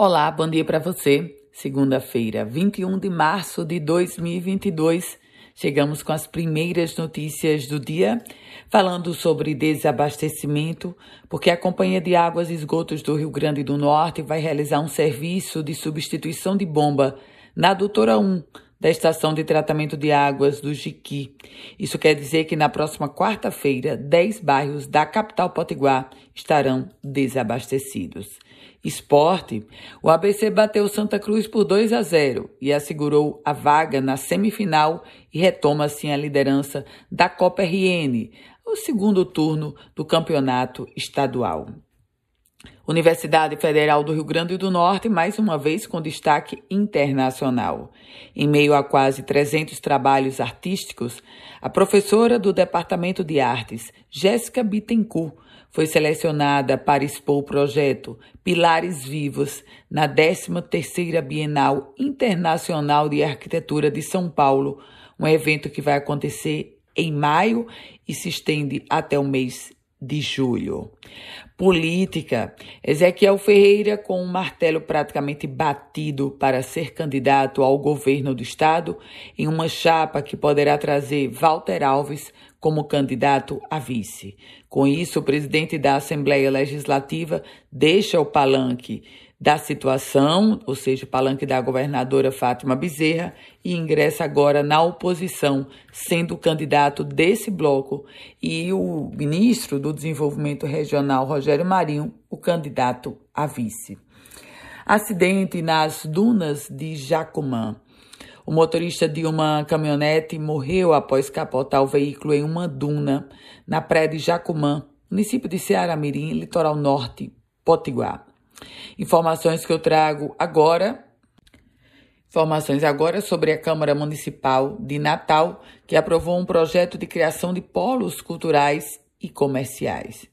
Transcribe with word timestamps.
Olá, 0.00 0.30
bom 0.30 0.48
dia 0.48 0.64
para 0.64 0.78
você. 0.78 1.34
Segunda-feira, 1.50 2.44
21 2.44 3.00
de 3.00 3.10
março 3.10 3.64
de 3.64 3.80
2022. 3.80 5.18
Chegamos 5.56 6.04
com 6.04 6.12
as 6.12 6.24
primeiras 6.24 6.96
notícias 6.96 7.66
do 7.66 7.80
dia, 7.80 8.22
falando 8.70 9.12
sobre 9.12 9.56
desabastecimento, 9.56 10.96
porque 11.28 11.50
a 11.50 11.56
Companhia 11.56 12.00
de 12.00 12.14
Águas 12.14 12.48
e 12.48 12.54
Esgotos 12.54 13.02
do 13.02 13.16
Rio 13.16 13.28
Grande 13.28 13.64
do 13.64 13.76
Norte 13.76 14.22
vai 14.22 14.38
realizar 14.38 14.78
um 14.78 14.86
serviço 14.86 15.64
de 15.64 15.74
substituição 15.74 16.56
de 16.56 16.64
bomba 16.64 17.18
na 17.56 17.74
Doutora 17.74 18.16
1 18.20 18.44
da 18.80 18.88
estação 18.88 19.34
de 19.34 19.42
tratamento 19.42 19.96
de 19.96 20.12
águas 20.12 20.60
do 20.60 20.72
Jiqui. 20.72 21.34
Isso 21.78 21.98
quer 21.98 22.14
dizer 22.14 22.44
que 22.44 22.54
na 22.54 22.68
próxima 22.68 23.08
quarta-feira, 23.08 23.96
10 23.96 24.40
bairros 24.40 24.86
da 24.86 25.04
capital 25.04 25.50
potiguar 25.50 26.10
estarão 26.34 26.88
desabastecidos. 27.02 28.38
Esporte, 28.88 29.66
o 30.02 30.08
ABC 30.08 30.50
bateu 30.50 30.88
Santa 30.88 31.18
Cruz 31.18 31.46
por 31.46 31.62
2 31.64 31.92
a 31.92 32.00
0 32.02 32.50
e 32.60 32.72
assegurou 32.72 33.42
a 33.44 33.52
vaga 33.52 34.00
na 34.00 34.16
semifinal 34.16 35.04
e 35.32 35.38
retoma 35.38 35.84
assim 35.84 36.10
a 36.10 36.16
liderança 36.16 36.84
da 37.12 37.28
Copa 37.28 37.62
RN, 37.62 38.30
o 38.66 38.74
segundo 38.76 39.24
turno 39.26 39.74
do 39.94 40.04
campeonato 40.04 40.88
estadual. 40.96 41.66
Universidade 42.88 43.56
Federal 43.56 44.02
do 44.02 44.14
Rio 44.14 44.24
Grande 44.24 44.56
do 44.56 44.70
Norte, 44.70 45.10
mais 45.10 45.38
uma 45.38 45.58
vez 45.58 45.86
com 45.86 46.00
destaque 46.00 46.62
internacional. 46.70 47.92
Em 48.34 48.48
meio 48.48 48.74
a 48.74 48.82
quase 48.82 49.22
300 49.22 49.78
trabalhos 49.80 50.40
artísticos, 50.40 51.22
a 51.60 51.68
professora 51.68 52.38
do 52.38 52.52
Departamento 52.52 53.22
de 53.22 53.38
Artes, 53.38 53.92
Jéssica 54.08 54.64
Bittencourt, 54.64 55.34
foi 55.70 55.86
selecionada 55.86 56.76
para 56.76 57.04
expor 57.04 57.38
o 57.38 57.42
projeto 57.42 58.18
Pilares 58.42 59.04
Vivos 59.04 59.62
na 59.90 60.08
13ª 60.08 61.20
Bienal 61.22 61.94
Internacional 61.98 63.08
de 63.08 63.22
Arquitetura 63.22 63.90
de 63.90 64.02
São 64.02 64.28
Paulo, 64.28 64.78
um 65.18 65.26
evento 65.26 65.70
que 65.70 65.82
vai 65.82 65.94
acontecer 65.94 66.78
em 66.96 67.12
maio 67.12 67.66
e 68.06 68.14
se 68.14 68.28
estende 68.28 68.84
até 68.88 69.18
o 69.18 69.24
mês 69.24 69.72
de 70.00 70.20
julho. 70.20 70.90
Política. 71.56 72.54
Ezequiel 72.84 73.36
Ferreira, 73.36 73.98
com 73.98 74.22
um 74.22 74.26
martelo 74.26 74.80
praticamente 74.80 75.46
batido 75.46 76.30
para 76.30 76.62
ser 76.62 76.94
candidato 76.94 77.62
ao 77.62 77.76
governo 77.78 78.34
do 78.34 78.42
Estado, 78.42 78.96
em 79.36 79.48
uma 79.48 79.68
chapa 79.68 80.22
que 80.22 80.36
poderá 80.36 80.78
trazer 80.78 81.28
Walter 81.28 81.82
Alves 81.82 82.32
como 82.60 82.84
candidato 82.84 83.60
a 83.70 83.78
vice. 83.78 84.36
Com 84.68 84.86
isso, 84.86 85.20
o 85.20 85.22
presidente 85.22 85.78
da 85.78 85.96
Assembleia 85.96 86.50
Legislativa 86.50 87.42
deixa 87.70 88.20
o 88.20 88.26
palanque 88.26 89.02
da 89.40 89.56
situação, 89.56 90.58
ou 90.66 90.74
seja, 90.74 91.06
palanque 91.06 91.46
da 91.46 91.60
governadora 91.60 92.32
Fátima 92.32 92.74
Bezerra, 92.74 93.32
e 93.64 93.74
ingressa 93.74 94.24
agora 94.24 94.62
na 94.64 94.82
oposição, 94.82 95.68
sendo 95.92 96.36
candidato 96.36 97.04
desse 97.04 97.50
bloco, 97.50 98.04
e 98.42 98.72
o 98.72 99.10
ministro 99.14 99.78
do 99.78 99.92
Desenvolvimento 99.92 100.66
Regional, 100.66 101.24
Rogério 101.24 101.64
Marinho, 101.64 102.12
o 102.28 102.36
candidato 102.36 103.16
a 103.32 103.46
vice. 103.46 103.96
Acidente 104.84 105.62
nas 105.62 106.04
dunas 106.04 106.66
de 106.68 106.96
Jacumã. 106.96 107.76
O 108.44 108.52
motorista 108.52 109.06
de 109.06 109.26
uma 109.26 109.64
caminhonete 109.64 110.38
morreu 110.38 110.94
após 110.94 111.28
capotar 111.28 111.82
o 111.82 111.86
veículo 111.86 112.32
em 112.32 112.42
uma 112.42 112.66
duna 112.66 113.28
na 113.66 113.80
praia 113.80 114.08
de 114.08 114.18
Jacumã, 114.18 114.86
município 115.10 115.48
de 115.48 115.58
Ceará 115.58 115.94
Mirim, 115.94 116.32
litoral 116.32 116.74
norte, 116.74 117.30
Potiguar. 117.62 118.26
Informações 118.98 119.64
que 119.64 119.72
eu 119.72 119.78
trago 119.78 120.34
agora. 120.38 121.04
Informações 122.28 122.84
agora 122.84 123.20
sobre 123.20 123.52
a 123.52 123.58
Câmara 123.58 123.94
Municipal 123.94 124.76
de 124.80 124.98
Natal, 124.98 125.62
que 125.86 125.96
aprovou 125.96 126.38
um 126.38 126.44
projeto 126.44 126.98
de 126.98 127.06
criação 127.06 127.54
de 127.54 127.60
polos 127.60 128.20
culturais 128.20 129.00
e 129.20 129.28
comerciais. 129.28 130.28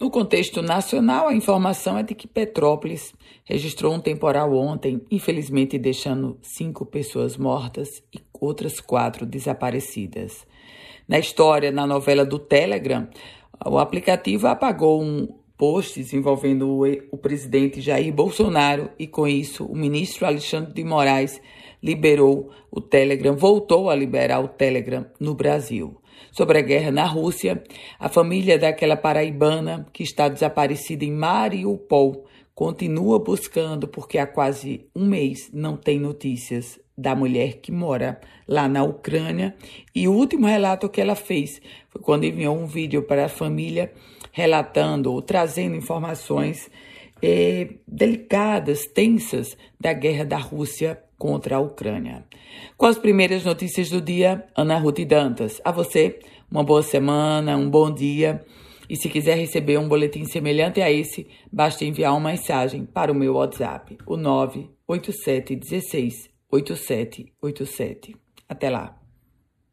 No 0.00 0.10
contexto 0.10 0.62
nacional, 0.62 1.28
a 1.28 1.34
informação 1.34 1.98
é 1.98 2.02
de 2.02 2.14
que 2.14 2.26
Petrópolis 2.26 3.12
registrou 3.44 3.92
um 3.92 4.00
temporal 4.00 4.54
ontem, 4.54 5.02
infelizmente 5.10 5.76
deixando 5.76 6.38
cinco 6.42 6.86
pessoas 6.86 7.36
mortas 7.36 8.02
e 8.10 8.18
outras 8.40 8.80
quatro 8.80 9.26
desaparecidas. 9.26 10.46
Na 11.06 11.18
história, 11.18 11.70
na 11.70 11.86
novela 11.86 12.24
do 12.24 12.38
Telegram, 12.38 13.08
o 13.66 13.78
aplicativo 13.78 14.46
apagou 14.46 15.02
um 15.02 15.28
posts 15.60 16.14
envolvendo 16.14 16.66
o, 16.70 16.86
o 17.12 17.18
presidente 17.18 17.82
Jair 17.82 18.10
Bolsonaro 18.14 18.88
e, 18.98 19.06
com 19.06 19.28
isso, 19.28 19.66
o 19.66 19.76
ministro 19.76 20.24
Alexandre 20.24 20.72
de 20.72 20.82
Moraes 20.82 21.38
liberou 21.82 22.50
o 22.70 22.80
Telegram, 22.80 23.36
voltou 23.36 23.90
a 23.90 23.94
liberar 23.94 24.40
o 24.40 24.48
Telegram 24.48 25.04
no 25.20 25.34
Brasil. 25.34 26.00
Sobre 26.32 26.56
a 26.56 26.62
guerra 26.62 26.90
na 26.90 27.04
Rússia, 27.04 27.62
a 27.98 28.08
família 28.08 28.58
daquela 28.58 28.96
paraibana 28.96 29.86
que 29.92 30.02
está 30.02 30.30
desaparecida 30.30 31.04
em 31.04 31.12
Mariupol 31.12 32.24
continua 32.54 33.18
buscando 33.18 33.86
porque 33.86 34.16
há 34.16 34.26
quase 34.26 34.86
um 34.96 35.04
mês 35.04 35.50
não 35.52 35.76
tem 35.76 36.00
notícias 36.00 36.80
da 36.96 37.14
mulher 37.14 37.60
que 37.60 37.70
mora 37.70 38.18
lá 38.48 38.66
na 38.66 38.82
Ucrânia. 38.82 39.54
E 39.94 40.08
o 40.08 40.12
último 40.12 40.46
relato 40.46 40.88
que 40.88 41.02
ela 41.02 41.14
fez 41.14 41.60
foi 41.90 42.00
quando 42.00 42.24
enviou 42.24 42.56
um 42.56 42.66
vídeo 42.66 43.02
para 43.02 43.26
a 43.26 43.28
família 43.28 43.92
relatando 44.32 45.12
ou 45.12 45.22
trazendo 45.22 45.76
informações 45.76 46.68
eh, 47.22 47.74
delicadas, 47.86 48.86
tensas 48.86 49.56
da 49.78 49.92
guerra 49.92 50.24
da 50.24 50.38
Rússia 50.38 51.00
contra 51.18 51.56
a 51.56 51.60
Ucrânia. 51.60 52.24
Com 52.76 52.86
as 52.86 52.98
primeiras 52.98 53.44
notícias 53.44 53.90
do 53.90 54.00
dia, 54.00 54.46
Ana 54.56 54.78
Ruth 54.78 55.00
Dantas. 55.00 55.60
A 55.64 55.70
você, 55.70 56.18
uma 56.50 56.64
boa 56.64 56.82
semana, 56.82 57.56
um 57.56 57.68
bom 57.68 57.92
dia. 57.92 58.44
E 58.88 58.96
se 58.96 59.08
quiser 59.08 59.36
receber 59.36 59.78
um 59.78 59.88
boletim 59.88 60.24
semelhante 60.24 60.80
a 60.80 60.90
esse, 60.90 61.28
basta 61.52 61.84
enviar 61.84 62.12
uma 62.12 62.30
mensagem 62.30 62.84
para 62.84 63.12
o 63.12 63.14
meu 63.14 63.34
WhatsApp, 63.34 63.96
o 64.06 64.16
98716 64.16 66.28
8787. 66.50 68.16
Até 68.48 68.68
lá. 68.68 68.99